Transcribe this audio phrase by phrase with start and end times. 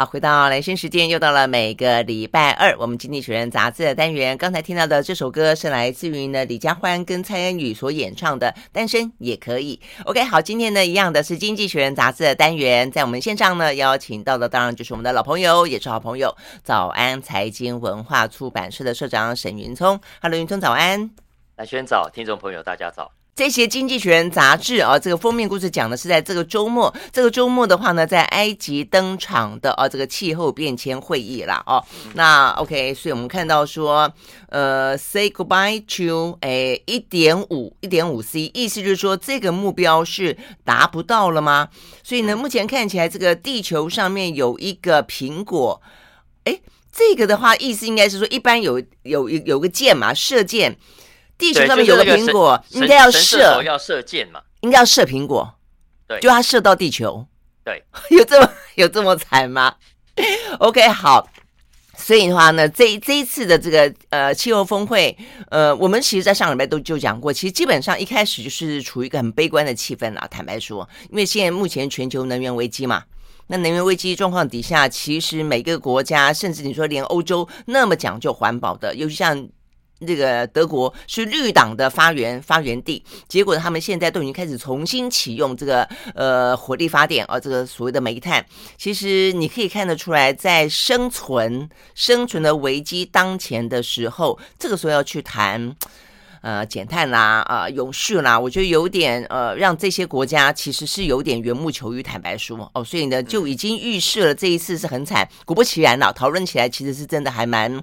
[0.00, 4.34] 好，回到来生时间，又到了每个礼拜二，我们经济学人杂志的单元。
[4.38, 9.78] 刚才听到的这首歌是来自于呢李佳欢跟蔡恩宇所演唱的《单身也可以》。
[10.06, 20.00] OK，好，今天呢一样的是经济学人杂志的单元，在我们线上呢邀请到的当然就是我们的老朋友，也是好朋友，早安财经文化出版社的社长沈云聪。
[20.22, 21.10] Hello，云聪早安。
[21.56, 23.19] 来，轩早，听众朋友大家早。
[23.40, 31.62] 这些经济学人杂志啊，这个封面故事讲的是在这个周末，这个周末的话呢，在埃及登场的啊，这个气候变迁会议啦。
[31.64, 31.82] 哦。
[32.12, 34.12] 那 OK，所以我们看到说，
[34.50, 41.70] 呃，say goodbye to 诶一点五一点五 C，意思就是说这个目标是达不到了吗？
[42.02, 45.80] 所以呢，目前看起来这个地球上面有一个苹果，
[46.44, 46.60] 诶，
[46.92, 50.76] 这个的话意思应该是说，一般有有有个箭嘛，射箭。
[51.40, 54.40] 地球上面有个苹果，应该要射，要射箭嘛？
[54.60, 55.54] 应该要射苹果，
[56.06, 57.26] 对，就它射到地球，
[57.64, 57.82] 对，
[58.16, 59.74] 有这么有这么惨吗
[60.58, 61.26] ？OK，好，
[61.96, 65.16] 所以的话呢，这这一次的这个呃气候峰会，
[65.48, 70.28] 呃，我们其实在上礼拜都就讲过，其实基本上一开始就是处于一个很悲观的气氛啦。
[70.30, 73.04] 坦白说，因为现在目前全球能源危机嘛，
[73.46, 79.48] 那能源危机状况底下，其实每个国家，甚至你说连欧洲那么讲究环保的，尤其像。
[80.06, 88.44] 这个德国是绿党的发源发源地，结果他们现在都已经开始重新启用这个呃火力发电啊，这个所谓的煤炭。
[88.78, 95.76] 其实你可以看得出来，在生存生存的危机当前的时候，这个时候要去谈
[96.40, 102.02] 呃减碳啦啊、呃、永续啦，我觉得有点呃让这些国家其实是有点缘木求鱼。
[102.02, 105.28] 坦白说哦，所以呢就已经预示了这一次是很惨。
[105.44, 107.82] 果不其然了，讨论起来其实是真的还蛮。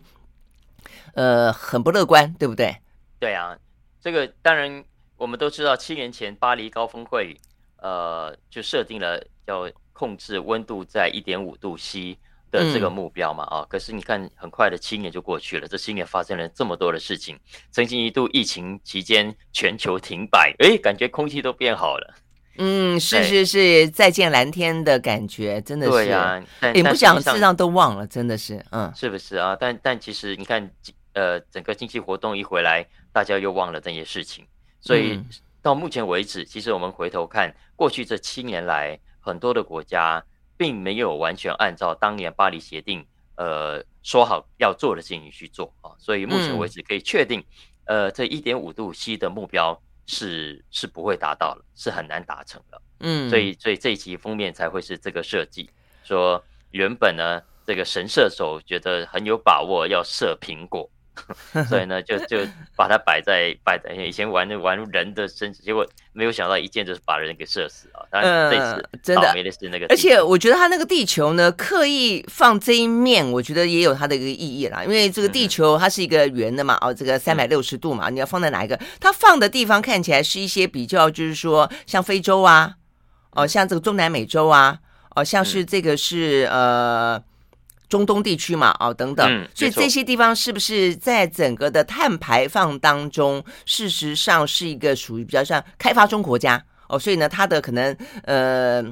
[1.18, 2.78] 呃，很不乐观，对不对？
[3.20, 3.58] 对啊，
[4.00, 4.84] 这个当然
[5.18, 7.36] 我们都知道，七年前巴黎高峰会，
[7.78, 12.16] 呃，就设定了要控制温度在一点五度 C
[12.52, 17.36] 的这个目标嘛，啊、嗯，可是你看，很快的七年就过去了，这七年发生了这么多的事情，
[17.72, 22.14] 曾经一度疫情期间全球停摆，哎，感觉空气都变好了。
[22.60, 25.92] 嗯，是是是，再见蓝天的感觉，真的是。
[25.94, 26.40] 对啊，
[26.76, 29.58] 也不想事实上都忘了，真的是，嗯，是不是啊？
[29.60, 30.70] 但但其实你看。
[31.18, 34.46] 呃，整个经济活动一回来，大家又忘了这些事情，
[34.80, 35.20] 所以
[35.64, 40.24] 到目前为止，其实我们回头看过去这七年来，很多的国家
[40.56, 43.04] 并没有完全按照当年巴黎协定
[43.36, 47.44] 呃说好要做的事情去做啊，所以目前为止可以确定，
[47.86, 52.80] 呃，这一点五度 C 的目标是是不会达到了，是很难达成的。
[53.00, 55.68] 嗯，所以所以这一期封面才会是这个设计，
[56.04, 60.88] 说原本呢这个神射手觉得很有把握要射苹果。
[61.68, 62.38] 所以呢，就就
[62.76, 68.06] 把它摆在摆在以前玩的玩人的身体，结果没有想到一箭就是把人给射死啊！
[68.10, 74.84] 当然这次真的倒霉的是那个，而且我觉得他那个地球呢，刻意放这一面，我觉得也有它的一个意义啦。
[74.84, 78.80] 因为这个地球它是一个圆的嘛，哦，这个三百六十度嘛，你要放在哪一个？
[79.00, 82.76] 它放的地方看起来是一些比较，就是说像非洲啊，
[83.32, 84.80] 哦，像这个中南美洲啊，
[85.16, 87.22] 哦，像是这个是呃。
[87.90, 98.84] 中东地区嘛，哦，等等，嗯，所以这些地方是不是在整个的碳排放当中，事实上是一个属于比较像开发中国家哦，所以呢，它的可能呃。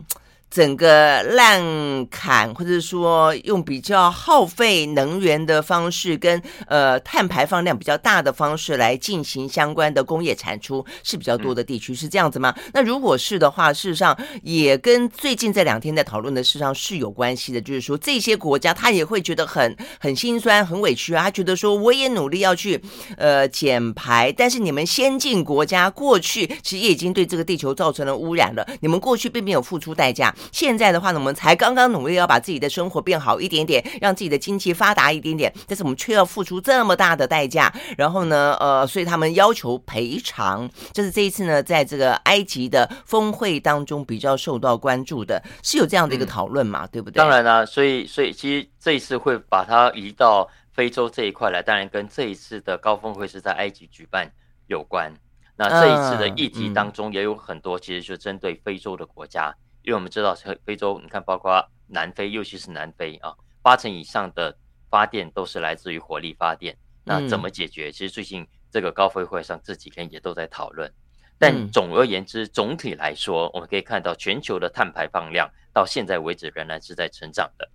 [0.55, 12.55] 整个滥砍，或者说用比较耗费能源的方式，跟呃碳排放量比较大的方式来进行相关的工业产出是比较多的地区，是这样子吗？
[12.71, 22.81] 那如果是的话，事实上也跟最近这两天在讨论的事实上是有关系的，就是说这些国家他也会觉得很很心酸、很委屈啊，他觉得说我也努力要去
[23.17, 30.33] 呃减排，但是你们先进国家过去其实已经对这个地球造成了污染了，你们过去并没有付出代价。
[30.51, 37.73] 现在的话呢，我们才刚刚努力要把自己的生活变好一点点，让自己的经济发达一点点，但是我们却要付出这么大的代价。
[37.97, 47.17] 然后呢，呃，所以他们要求赔偿，这是这一次呢，在这个埃及的峰会当中比较受到关注的，是有这样的一个讨论嘛，嗯、对不对？
[47.17, 54.31] 当然啦、啊，所以所以其实这一次会把它移到非洲这一块来，当然跟这一次的高峰会是在埃及举办
[54.67, 55.14] 有关。
[55.58, 59.55] 那这一次的议题当中也有很多，其实就针对非洲的国家。
[59.85, 60.35] 因为我们知道，
[60.66, 64.58] 非洲，你看，包括南非，尤其是南非啊，八成以上的
[64.90, 66.76] 发电都是来自于火力发电。
[67.03, 67.91] 那怎么解决？
[67.91, 70.91] 其实最近这个高峰会上这几天也都在讨论。
[71.37, 77.70] 但总而言之，总体来说，我们可以看到全球的碳排放量到现在为止仍然是在成长的。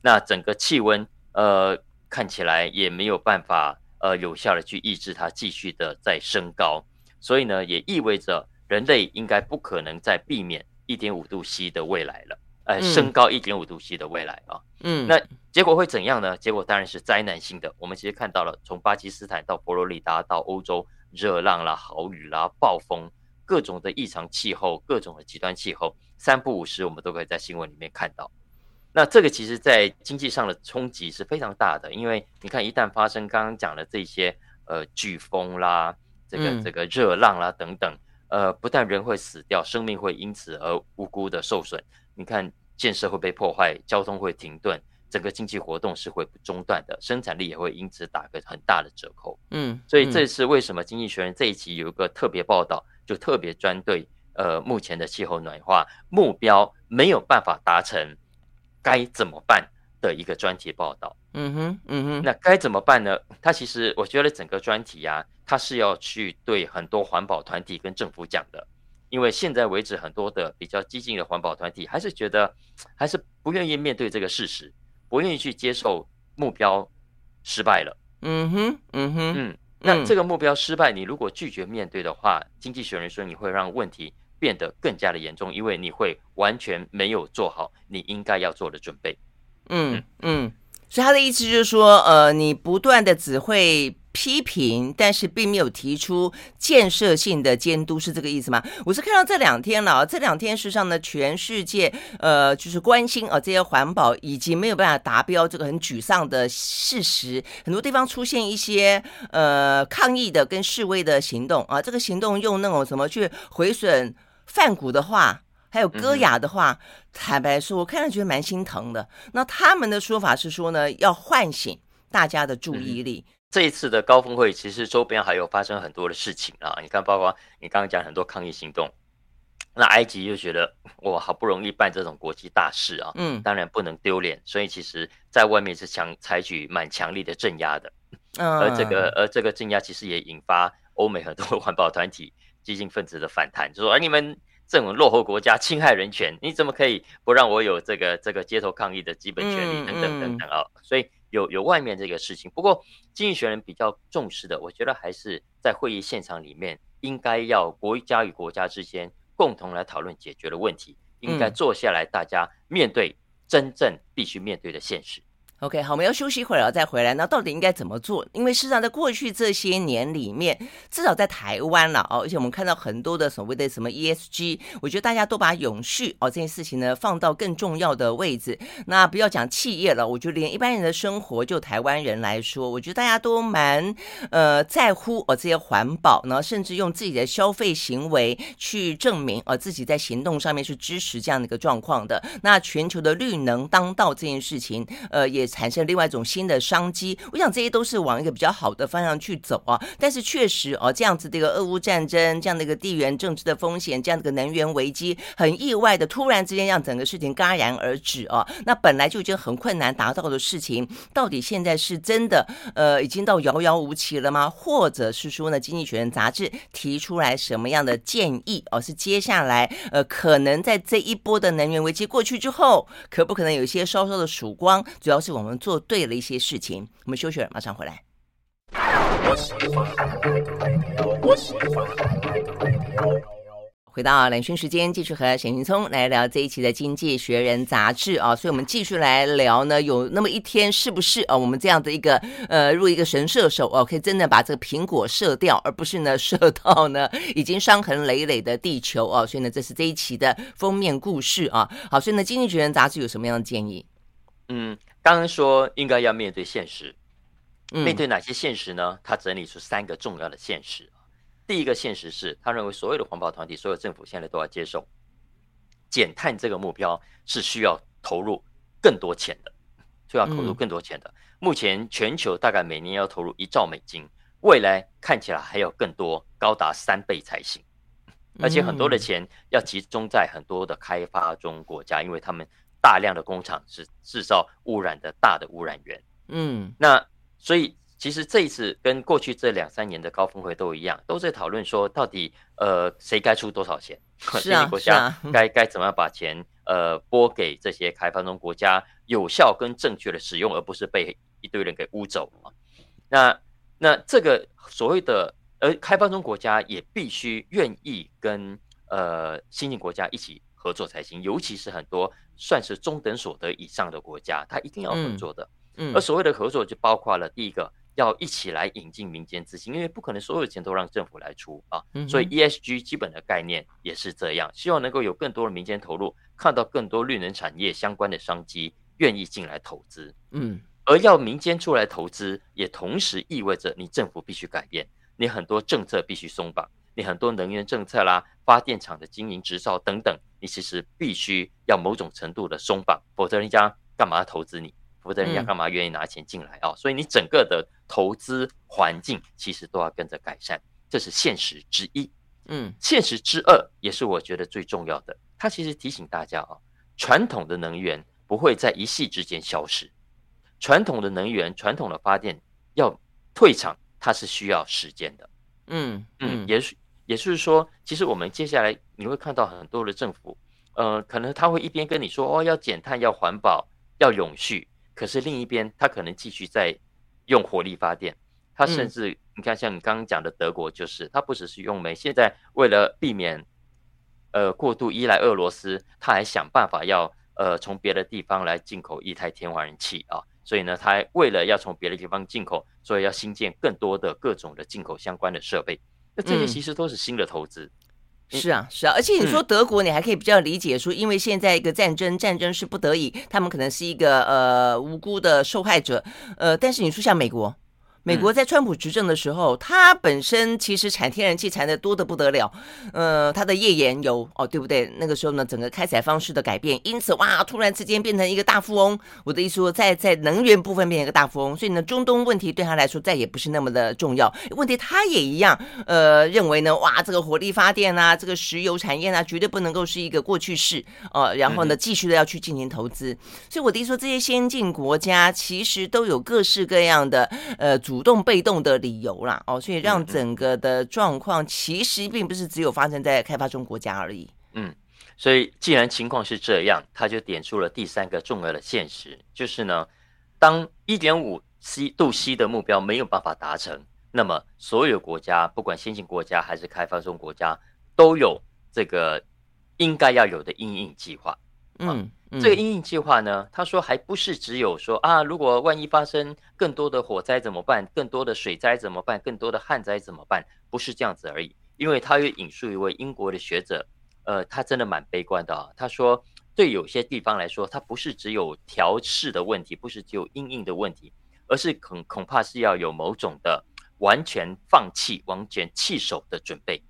[0.00, 6.84] 那整个气温，呃，看起来也没有办法呃有效的去抑制它继续的在升高。
[7.20, 10.64] 所以呢，也意味着人类应该不可能再避免。
[10.92, 14.60] 一点五度 C 的未来了，呃，升高一点五度 C 的未来啊。
[14.80, 16.36] 嗯，那结果会怎样呢？
[16.36, 17.72] 结果当然是灾难性的。
[17.78, 23.10] 我们其实看到了，从巴基斯坦到佛罗里达到欧洲，热浪啦、豪雨啦、暴风，
[23.44, 28.30] 各种的异常气候，各种的极端气候，三不五时我们都可以在新闻里面看到。
[28.92, 34.36] 那这个其实在经济上的冲击是非常大的，因为你看，一旦发生刚刚讲的这些
[34.66, 35.96] 呃飓风啦，
[36.28, 37.96] 这个这个热浪啦等等，
[38.32, 41.78] 呃，不但人会死掉，生命会因此而无辜的受损。
[42.14, 44.80] 你看，建设会被破坏，交通会停顿，
[45.10, 49.38] 整个经济活动是会不中断的，生产力也会因此打个很大的折扣。
[49.50, 58.16] 嗯，所以这是为什么《经济学人》这一期有一个特别报道，就特别专对呃目前的气候暖化目标没有办法达成。
[58.84, 59.64] 该怎么办
[60.02, 61.16] 的一个专题报道。
[61.32, 63.18] 嗯哼，嗯哼，那该怎么办呢？
[63.40, 68.66] 他其实我觉得整个专题啊，他是要去对很多环保团体跟政府讲的，
[69.08, 72.54] 因为现在为止很多的比较激进的环保团体还是觉得
[72.94, 74.70] 还是不愿意面对这个事实，
[75.08, 76.06] 不愿意去接受
[76.36, 76.86] 目标
[77.42, 77.96] 失败了。
[78.20, 84.12] 嗯哼，嗯哼，嗯，那这个目标失败，你如果拒绝面对的话，经济学人说你会让问题。
[84.42, 89.16] 变得更加的严重，因为你会完全没有做好你应该要做的准备。
[89.74, 90.52] 嗯嗯，
[90.90, 98.62] 所以他的意思就是说，呃，你不断的只会批评，但是并没有提出建设性的监督，是这个意思吗？
[98.84, 114.14] 我是看到这两天了，这两天实际上呢，全世界呃就是关心啊、呃、这些环保以及没有办法达标这个很沮丧的事实，很多地方出现一些呃抗议的跟示威的行动啊、呃，这个行动用那种什么去毁损。
[114.44, 115.40] 梵谷的话，
[115.72, 116.78] 还有歌雅的话，嗯、
[117.14, 119.08] 坦白说，我看了觉得蛮心疼的。
[119.32, 121.80] 那他们的说法是说呢，要唤醒
[122.10, 123.24] 大家的注意力。
[123.26, 126.78] 嗯、这一次的高峰会，其实周边还有发生很多的事情啊。
[126.82, 128.86] 你看，包括你刚刚讲很多抗议行动，
[129.74, 137.90] 那埃及就觉得我好不容易办这种国际大事啊，嗯，当然不能丢脸，所以其实在外面是强采取蛮强力的镇压的。
[138.36, 142.30] 嗯，而这个而这个镇压其实也引发欧美很多 环保团体。
[142.62, 144.38] 激进分子的反弹，就说：“哎你们
[144.72, 152.50] 这种落后国家侵害人权，你怎么可以不让我有这个这个街头抗议的基本权利等等等等啊？”所以有有外面这个事情。
[152.54, 152.82] 不过，
[153.12, 163.14] 经济学人比较重视的，我觉得还是在会议现场里面，应该要国家与国家之间共同来讨论解决的问题，应该坐下来，大家面对
[163.46, 165.20] 真正必须面对的现实。
[165.62, 167.14] OK，好，我们要休息一会儿，然后再回来。
[167.14, 168.26] 那到底应该怎么做？
[168.32, 170.58] 因为事实上，在过去这些年里面，
[170.90, 178.58] 至少在台湾了哦，而且我们看到很多的所谓的什么 ESG，我觉得大家都把永续哦这件事情呢放到更重要的位置。
[178.86, 183.94] 那不要讲企业了，我觉得连一般人的生活，就台湾人来说，我觉得大家都蛮
[184.32, 192.20] 呃在乎哦这些环保，然后甚至用自己的消费行为去证明哦自己在行动上面是支持这样的一个状况的。
[192.42, 195.46] 那全球的绿能当道这件事情，呃也。
[195.52, 199.78] 产生另外一种新的商机，我想这些都是往一个比较好的方向去走啊。
[199.98, 208.46] 但是确实哦，这样子的一个俄乌战争，这样的一个地缘政治的风险，这样的一个能源危机，很意外的突然之间让整个事情戛然而止啊。
[208.64, 214.48] 那本来就已经很困难达到的事情，到底现在是真的呃已经到遥遥无期了吗？
[214.48, 218.80] 或者是说呢，《经济学人》杂志提出来什么样的建议哦？
[218.80, 224.82] 是接下来呃可能在这一波的能源危机过去之后，可不可能有一些稍稍的曙光？
[224.98, 225.41] 主要是我。
[225.42, 228.00] 我们做对了一些事情，我们休息了，马上回来。
[233.90, 241.36] 回到蓝轩时间，继续和沈云聪来聊这一期的《经济学人》杂志啊，所以我们继续来聊呢，有那么一天是不是啊？
[241.36, 242.16] 我们这样的一个
[242.48, 249.26] 呃，入一个神射手哦，可以真的把这个苹果射掉，而不是呢射到呢已经伤痕累累的地球啊。
[249.26, 251.68] 所以呢，这是这一期的封面故事啊。
[251.90, 253.84] 好，所以呢，《经济学人》杂志有什么样的建议？
[254.48, 254.78] 嗯。
[255.02, 256.94] 刚刚说应该要面对现实，
[257.72, 258.96] 面对哪些现实呢？
[259.02, 260.88] 他整理出三个重要的现实。
[261.44, 264.86] 第一个现实是他认为所有的环保团体、所有政府现在都要接受
[265.90, 268.40] 减碳这个目标是需要投入
[268.80, 269.52] 更多钱的，
[270.08, 271.12] 需要投入更多钱的。
[271.40, 274.08] 目前全球大概每年要投入一兆美金，
[274.42, 277.60] 未来看起来还要更多，高达三倍才行。
[278.40, 282.46] 而且很多的钱要集中在很多的开发中国家，因为他们。
[282.82, 287.06] 大量的工厂是制造污染的大的污染源，嗯，那
[287.38, 302.50] 所以其实这一次跟过去这两三年的高峰会都一样，都在讨论说到底呃谁该出多少钱，是啊， 国家该该怎么样把钱呃拨给这些开发中国家有效跟正确的使用，而不是被一堆人给污走啊。
[303.08, 303.40] 那
[303.78, 308.58] 那这个所谓的而开发中国家也必须愿意跟
[308.88, 310.42] 呃新兴国家一起。
[310.62, 311.20] 合作才行。
[311.22, 315.48] 尤其是很多算是中等所得以上的国家，它一定要合作的。
[315.78, 317.72] 嗯，而所谓的合作就包括了第一个。
[317.94, 330.14] 要一起来引进民间资金，因为不可能所有钱都让政府来出啊，所以 ESG 基本的概念也是这样，希望能够有更多的民间投入，看到更多绿能产业相关的商机，愿意进来投资。
[330.30, 334.88] 嗯，而要民间出来投资，也同时意味着你政府必须改变，
[335.18, 344.74] 你很多政策必须松绑，你很多能源政策啦、发电厂的经营执照等等，你其实必须要某种程度的松绑，否则人家干嘛投资你？
[345.00, 346.72] 否则人家干嘛愿意拿钱进来啊？
[346.76, 352.08] 所以你整个的投资环境其实都要跟着改善，这是现实之一。
[352.46, 355.16] 嗯，现实之二也是我觉得最重要的。
[355.36, 356.54] 它其实提醒大家啊，
[356.96, 359.90] 传统的能源不会在一夕之间消失，
[360.60, 362.40] 传统的能源、传统的发电
[362.74, 362.96] 要
[363.34, 365.28] 退场，它是需要时间的。
[365.66, 366.76] 嗯嗯，也是，
[367.12, 370.34] 也就是说，其实我们接下来你会看到很多的政府，
[370.76, 374.66] 呃，可能他会一边跟你说哦，要减碳、要环保、要永续。
[374.94, 376.74] 可是另一边，他可能继续在
[377.26, 378.16] 用火力发电，
[378.54, 383.44] 他甚至你看，像你刚刚讲的德国，就是他不只是用煤，现在为了避免
[384.32, 395.78] 呃过度依赖俄罗斯，他还想办法要呃从别的地方来进口液态天然气啊，所以呢，他还为了要从别的地方进口，所以要新建更多的各种的进口相关的设备，
[396.16, 397.70] 那这些其实都是新的投资。
[398.28, 406.02] 是啊，是啊，而且你说德国，你还可以比较理解说，因为现在一个战争，战争是不得已，他们可能是一个呃无辜的受害者，
[406.38, 407.54] 呃，但是你说像美国。
[408.04, 412.50] 美国在川普执政的时候，它本身其实产天然气产的多的不得了，
[412.92, 414.92] 呃，它的页岩油哦，对不对？
[414.98, 418.98] 那个时候呢，整个开采方式的改变，因此哇，突然之间变成一个大富翁。
[419.22, 424.32] 我的意思说，在在能源部分变成一个大富翁，所以呢，中东问题对他来说再也不是那么的重要。
[424.56, 425.56] 问题他也一样，
[425.86, 431.36] 呃，认为呢，哇，这个火力发电啊，这个石油产业啊，绝对不能够是一个过去式哦、呃。
[431.36, 433.16] 然后呢，继续的要去进行投资。
[433.48, 437.78] 所以我的意思说，这些先进国家其实都有各式各样的呃。
[437.92, 444.26] 主动被动的理由啦，哦，所以让整个的状况其实并不是只有发生在开发中国家而已。
[444.54, 444.74] 嗯，
[445.18, 449.86] 所以既然情况是这样，他就点出了第三个重要的现实，就是呢，
[450.38, 457.60] 当一点五 C 度 C 的目标没有办法达成，那么所有国家，不管先进国家还是开发中国家，
[457.94, 458.40] 都有
[458.72, 459.22] 这个
[459.76, 461.36] 应该要有的因应计划。
[461.78, 462.10] 嗯。
[462.40, 467.86] 这个阴应计划呢，他说还不是只有说啊，如果万一发生更多的火灾怎么办？
[467.94, 469.20] 更多的水灾怎么办？
[469.20, 470.42] 更多的旱灾怎么办？
[470.70, 471.54] 不是这样子而已。
[471.76, 473.86] 因为他又引述一位英国的学者，
[474.24, 475.68] 呃，他真的蛮悲观的啊。
[475.76, 476.24] 他说，
[476.54, 481.12] 对有些地方来说，它不是只有调适的问题，不是只有阴应的问题，
[481.48, 483.62] 而是恐恐怕是要有某种的
[483.98, 486.82] 完全放弃、完全弃守的准备。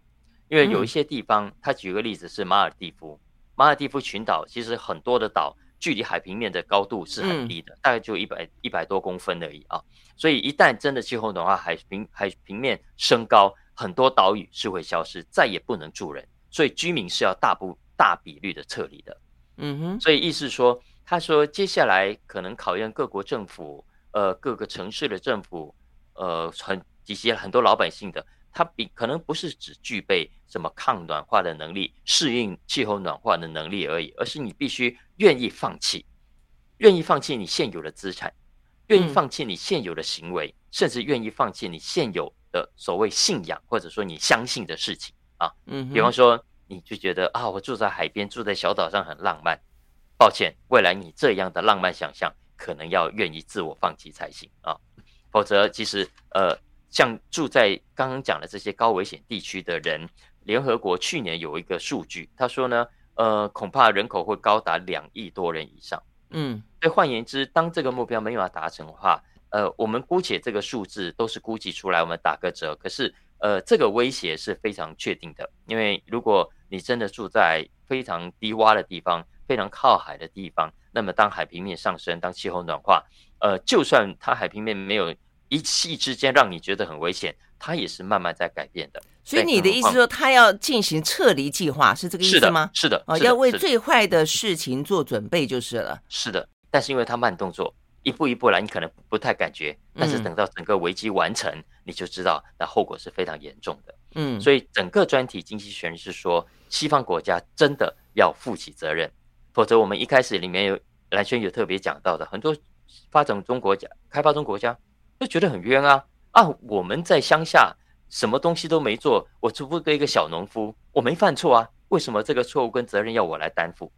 [0.49, 3.19] 因为有一些地方，他举个例子是马尔蒂夫。
[3.55, 9.83] 马尔蒂夫群岛其实很多的岛距离海平面的高度是很低的，嗯、大概就一百一百多公分而已啊。
[10.17, 19.17] 所以一旦真的气候暖化，海平海平面升高，很多岛屿是会消失，再也不能住人，所以居民是要大部大比率的撤离的。
[19.57, 25.75] 嗯哼，所以意思说，他说接下来可能考验各国政府，呃，各个城市的政府，
[26.15, 28.25] 呃，很以及很多老百姓的。
[28.53, 36.05] 它比可能不是只具备什么抗暖化的能力、适应气候暖化的能力而已，而是你必须愿意放弃，
[36.77, 38.31] 愿意放弃你现有的资产，
[38.89, 45.51] 愿意放弃你现有的行为，嗯、甚至愿意放弃你现有的所谓信仰或者说你相信的事情啊。
[45.65, 49.59] 嗯，比方说你就觉得啊，我住在海边，住在小岛上很浪漫。
[50.19, 54.77] 抱歉，未来你这样的浪漫想象可能要愿意自我放弃才行啊，
[55.31, 56.55] 否则其实呃。
[56.93, 60.07] 像住在刚刚讲的这些高危险地区的人，
[60.43, 66.01] 联合国去年有一个数据，他说呢，呃，恐怕人口会高达两亿多人以上。
[66.31, 69.19] 嗯，所以换言之，当这个目标没有达成的话，
[69.49, 72.77] 呃，我们姑且这个数字都是估计出来，我们打个折。
[72.77, 83.03] 可是，呃，这个威胁是非常确定的，因为如果你真的住在非常低洼的地方，非常靠海的地方，那么当海平面上升，当气候暖化，
[83.41, 85.15] 呃，就算它海平面没有。
[85.53, 89.03] 一气之间让你觉得很危险，它也是慢慢在改变的。
[89.23, 92.71] 所以你的意思说，他要进行撤离计划，是这个意思吗？
[92.73, 96.01] 是的，是的，哦，要为最坏的事情做准备就是了。
[96.09, 103.95] 是的，但是因为他慢动作，一步一步来，你可能不太感觉，但是等到整个危机完成，嗯、你就知道那后果是非常严重的。
[104.15, 109.13] 嗯，所以整个专题经济学人是说，西方国家真的要负起责任，
[109.53, 110.81] 否则我们一开始里面有
[111.11, 112.57] 蓝轩有特别讲到的，很多
[113.11, 114.77] 发展中国家、开发中国家。
[115.23, 116.49] 就觉得很冤啊啊！
[116.63, 117.73] 我们在乡下
[118.09, 123.91] 什么东西都没做，我只不过一个小农夫，我没犯错啊，为什么这个错误跟责任要我来担负？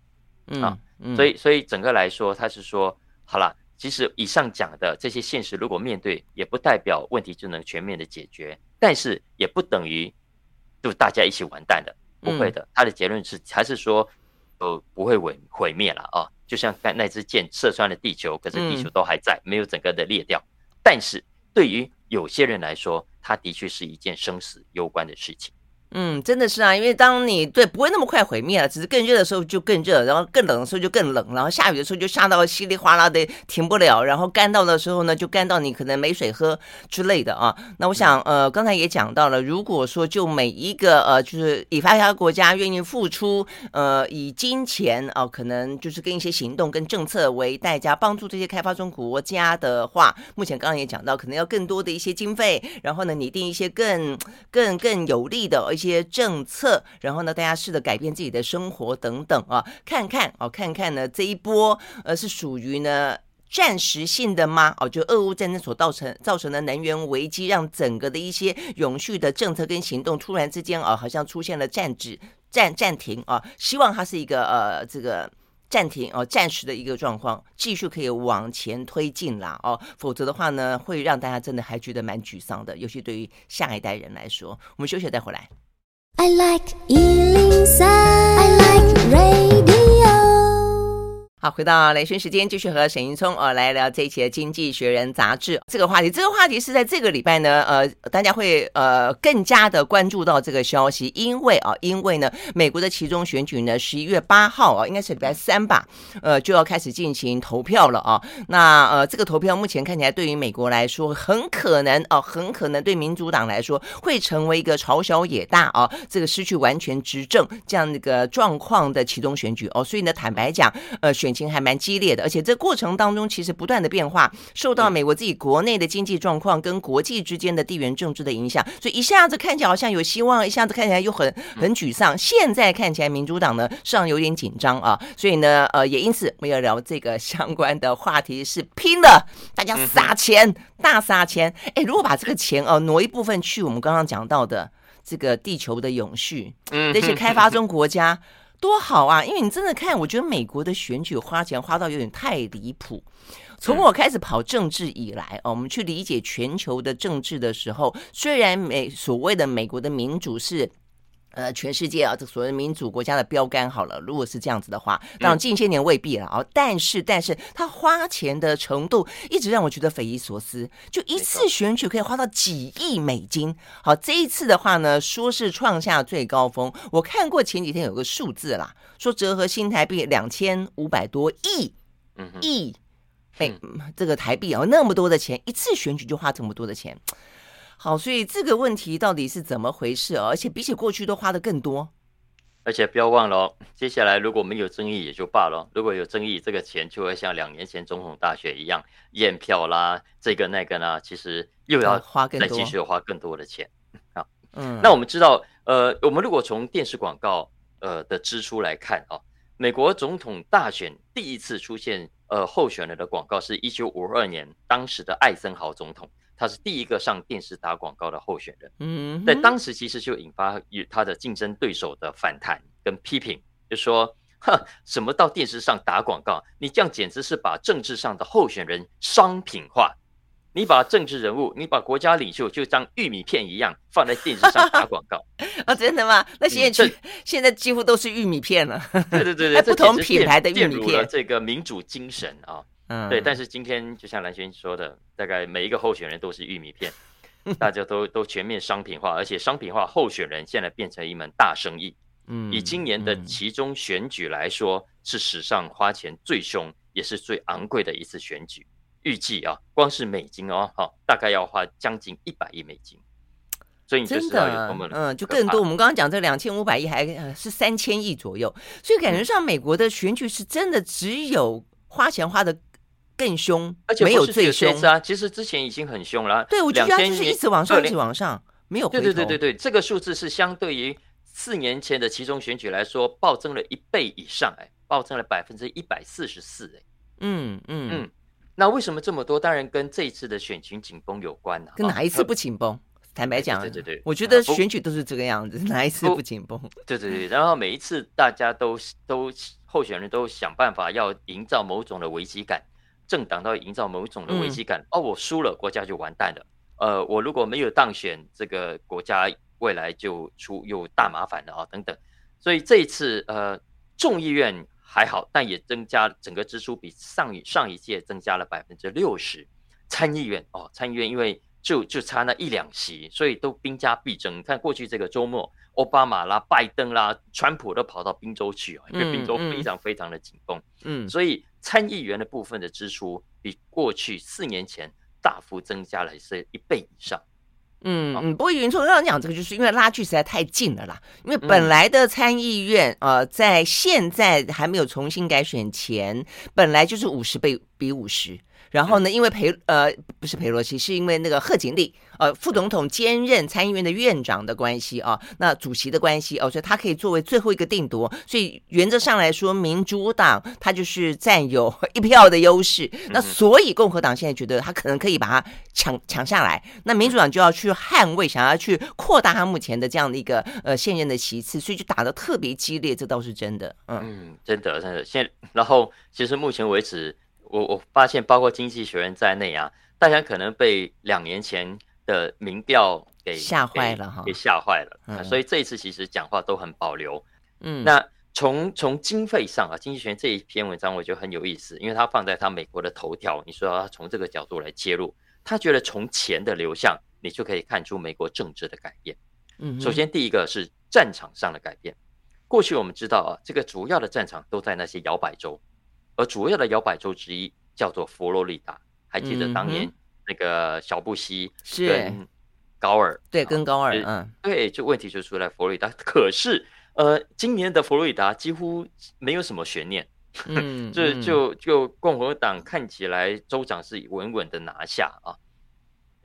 [0.48, 10.12] 嗯、啊，嗯、所以所以整个来说，他是说，好了，其实以上讲的这些现实，如果面对，也不代表问题就能全面的解决，但是也不等于
[10.82, 12.60] 就大家一起完蛋了，不会的。
[12.60, 14.06] 嗯、他的结论是，还是说，
[14.58, 20.38] 呃，不会毁毁灭了啊，就像那那支箭射穿了地球，可是地球都还在，没有整个的裂掉。
[20.84, 21.24] 但是
[21.54, 25.52] 对于有些人来说，它的确是一件生死攸关的事情。
[25.96, 36.58] 嗯，真的是啊，因为当你对不会那么快毁灭了，只是更热的时候就更热，然后更冷的时候就更冷，然后下雨的时候就下到稀里哗啦的停不了，然后干到的时候呢就干到你可能没水喝
[36.88, 37.54] 之类的啊。
[37.78, 54.18] 那我想呃刚才也讲到了，如果说就每一个呃就是已发达国家愿意付出呃以金钱啊、可能就是跟一些行动跟政策为代价帮助这些开发中国家的话，目前刚刚也讲到，可能要更多的一些经费，然后呢拟定一些更
[54.50, 55.83] 更更有利的一些。
[55.88, 63.16] 些政策，然后呢，大家试着改变自己的生活等等啊，看看哦，看看呢这一波呃是属于呢
[63.50, 64.74] 暂时性的吗？
[64.78, 72.18] 哦，就俄乌战争所造成造成的能源危机，让整个的一些永续的政策跟行动突然之间啊，好像出现了暂止、
[72.50, 73.40] 暂暂停啊。
[73.56, 75.30] 希望它是一个呃这个
[75.70, 84.58] 暂停哦，暂时的一个状况，继续可以往前推进啦哦，否则的话呢，会让大家真的还觉得蛮沮丧的，尤其对于下一代人来说。
[84.76, 85.48] 我们休息再回来。
[86.16, 89.83] I like 103, I like radio.
[91.44, 96.10] 好，回到雷军时间，继续和沈云聪呃来聊这一期的《经济学人》杂志这个话题。
[96.10, 105.86] 这个话题是在这个礼拜呢，呃，大家会呃更加的关注到这个消息，因为啊，因为呢，美国的其中选举呢，十一月八号啊，应该是礼拜三吧，
[106.22, 108.18] 呃，就要开始进行投票了啊。
[108.48, 119.84] 那呃，这个投票目前看起来，对于美国来说，很可能哦、很可能对民主党来说，会成为一个朝小野大啊，这个失去完全执政这样的一个状况的其中选举哦。
[119.84, 120.72] 所以呢，坦白讲，
[121.02, 132.16] 呃，选情还蛮激烈的，而且这过程当中其实不断的变化，受到美国自己国内的经济状况跟国际之间的地缘政治的影响，所以一下子看起来好像有希望，一下子看起来又很很沮丧。
[132.16, 141.52] 现在看起来民主党呢，上有点紧张啊，所以呢，呃，也因此我们要聊这个相关的话题是拼了，大家撒钱，大撒钱。
[141.74, 144.70] 哎，如果把这个钱哦挪一部分去我们刚刚讲到的
[145.04, 148.18] 这个地球的永续，嗯，那些开发中国家。
[148.60, 149.24] 多好啊！
[149.24, 153.02] 因为你真的看，我觉得美国的选举花钱花到有点太离谱。
[153.58, 160.70] 从我开始跑政治以来，哦，我们去理解全球的政治的时候，虽然美所谓的美国的民主是。
[161.35, 164.01] 呃，全世界啊，这所谓民主国家的标杆好了。
[164.01, 166.44] 如果是这样子的话，当然近些年未必了啊。
[166.53, 170.70] 但是，但是他花钱的程度一直让我觉得匪夷所思。
[170.90, 173.55] 就一次选举可以花到几亿美金。
[173.83, 176.73] 好，这一次的话呢，说是创下最高峰。
[176.92, 181.75] 我看过前几天有个数字啦，说折合新台币两千五百多亿
[182.40, 182.75] 亿，
[183.38, 183.53] 哎，
[183.97, 186.97] 这个台币啊，那么多的钱，一次选举就花这么多的钱。
[187.85, 190.29] 好，所以这个问题到底是怎么回事哦？
[190.29, 191.87] 而且比起过去都花的更多，
[192.62, 203.68] 而且不要忘了哦，接下来如果没有争议也就罢了，如果有争议，这个钱就会像两年前总统大选一样验票啦，这个那个呢，其实又要花更多，再继续花更多的钱。
[204.14, 209.20] 好，嗯，那我们知道，呃，我们如果从电视广告呃的支出来看啊，
[209.59, 216.09] 美国总统大选第一次出现呃候选人的广告是一九五二年，当时的艾森豪总统。
[216.37, 224.53] 他是第一个上电视打广告的候选人，嗯，在当时其实就引发与他的竞争对手的反弹跟批评，就说，哼，
[224.85, 226.42] 什么到电视上打广告？
[226.59, 229.94] 你这样简直是把政治上的候选人商品化，
[230.53, 235.75] 你把政治人物，你把国家领袖就当玉米片一样放在电视上打广告啊、 哦？
[235.75, 236.27] 真的吗？
[236.40, 236.92] 那现在、嗯、
[237.25, 242.62] 现在几乎都是玉米片了，对对对对， 不同品牌的玉米片，这个民主精神啊。
[242.88, 246.92] 嗯，对，但是今天就像蓝轩说的，大概每一个候选人都是玉米片，
[247.59, 251.97] 大家都都全面商品化，而且商品化候选人现在变成一门大生意。
[252.27, 258.66] 嗯，以今年的其中选举来说，嗯、是史上花钱最凶也是最昂贵的一次选举。
[259.03, 262.99] 预计啊，光是美金哦，哈，大概要花将近一百亿美金。
[263.87, 265.61] 所以你就知道有多么嗯，就更多。
[265.61, 272.55] 我们刚刚讲这两千五百亿还是三千亿左右，所以感觉上美国的选举是真的只有花钱花的。
[273.16, 274.98] 更凶，而且没有最凶啊！
[275.00, 276.44] 其实之前已经很凶了。
[276.44, 279.03] 对，我觉得它就是一直往上，一直往上，没有回头。
[279.03, 286.83] 对对对对对，这个数字是相对于四年前的其中选举来说，暴增了一倍以上，哎，暴增了百分之一百四十四，哎，
[287.20, 288.11] 嗯嗯嗯。
[288.57, 289.38] 那为什么这么多？
[289.38, 291.70] 当然跟这一次的选情紧绷有关呢。
[291.74, 292.79] 跟哪一次不紧绷？
[293.12, 296.61] 坦白讲，对对对，我觉得选举都是这个样子，哪一次不紧绷？
[296.85, 299.33] 对对对，然后每一次大家都都
[299.66, 302.61] 候选人都想办法要营造某种的危机感，
[303.06, 304.84] 政党都要营造某种的危机感。
[304.90, 306.46] 哦，我输了，国家就完蛋了。
[306.78, 311.96] 呃，我如果没有当选，这个国家未来就出有大麻烦了啊，等等。
[312.40, 313.58] 所以这一次，呃，
[313.96, 319.46] 众议院还好，但也增加整个支出比上一上一届增加了百分之六十。
[319.88, 324.38] 参议院哦，参议院因为就就差那一两席，所以都兵家必争。
[324.38, 330.60] 你看过去这个周末，奥巴马啦、拜登啦、川普都跑到宾州去啊，因为宾州非常非常的紧绷。
[330.82, 337.18] 嗯，所以参议员的部分的支出比过去四年前大幅增加了是一倍以上。
[337.87, 341.00] 嗯嗯，不过云聪让你讲这个，就是因为拉距实在太近了啦。
[341.24, 346.24] 因为本来的参议院，呃，在现在还没有重新改选前，
[346.55, 348.38] 本来就是五十倍比五十。
[348.74, 358.12] 然后呢，因为裴呃不是裴洛西，是因为那个贺锦丽呃副总统兼任参议院的院长的关系啊，那主席的关系哦，所以他可以作为最后一个定夺。
[358.26, 362.90] 所以原则上来说，民主党他就是占有 一票的优势。
[363.10, 373.76] 那所以共和党现在觉得他可能可以把它抢抢下来，那民主党就要去捍卫，想要去扩大他目前的这样的一个呃现任的席次，所以就打得特别激烈，这倒是真的。
[373.87, 375.04] 嗯嗯，真的真的。
[375.04, 377.16] 现然后其实目前为止。
[377.54, 385.00] 我我发现，包括经济学人在内啊，大家可能被两年前的民调给吓坏了哈，给吓坏了。
[385.06, 387.24] 嗯，所以这一次其实讲话都很保留。
[387.60, 395.14] 嗯，那从从经费上啊，经济学人这一篇文章我觉得很有意思，因为他放在他美国的头条，你说要从这个角度来切入，
[395.44, 399.16] 他觉得从钱的流向，你就可以看出美国政治的改变。
[399.60, 401.94] 嗯，首先第一个是战场上的改变。
[402.48, 405.60] 过去我们知道啊，这个主要的战场都在那些摇摆州。
[406.16, 409.90] 而主要的摇摆州之一叫做佛罗里达，还记得当年
[410.27, 412.27] 那个小布希跟
[412.79, 415.88] 高尔，对，跟高尔，嗯，对，就问题就出在佛罗里达。
[415.96, 418.87] 可是，呃，今年的佛罗里达几乎
[419.18, 420.07] 没有什么悬念，
[420.46, 425.35] 嗯，就就就共和党看起来州长是稳稳的拿下啊。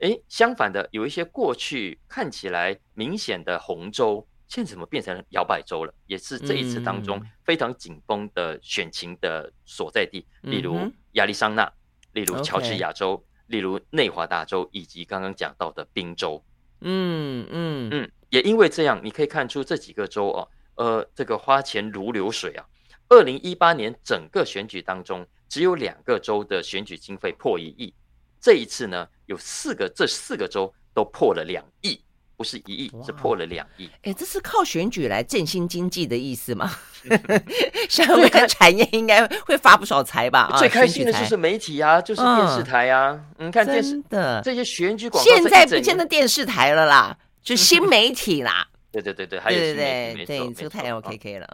[0.00, 4.26] 诶，相反的，有一些过去看起来明显的红州。
[4.50, 5.94] 现在怎么变成摇摆州了？
[6.06, 11.72] 也是这一次当中非常紧绷的选情的所在地，嗯、例如亚利桑那，
[12.12, 16.40] 例如乔治亚州.例如内华达州，以及刚刚讲到的宾州。
[16.82, 22.64] 嗯嗯嗯，也因为这样，你可以看出这几个州哦，呃，这个花钱如流水啊。
[23.08, 27.92] 二零一八年整个选举当中，只有两个州的选举经费破一亿，
[28.40, 32.00] 这一次呢，有四个，这四个州都破了两亿。
[32.40, 33.86] 不是一亿，是破了两亿。
[34.00, 36.74] 哎，这是靠选举来振兴经济的意思吗？
[37.86, 40.50] 相关产业应该会发不少财吧？
[40.56, 43.22] 最开心的就是媒体啊，就是电视台啊。
[43.36, 48.66] 你看电视的这些选举广告，现在不见得电视台了啦，就新媒体啦。
[48.90, 51.46] 对对对对，还有新媒体，对，这个太 OKK 了，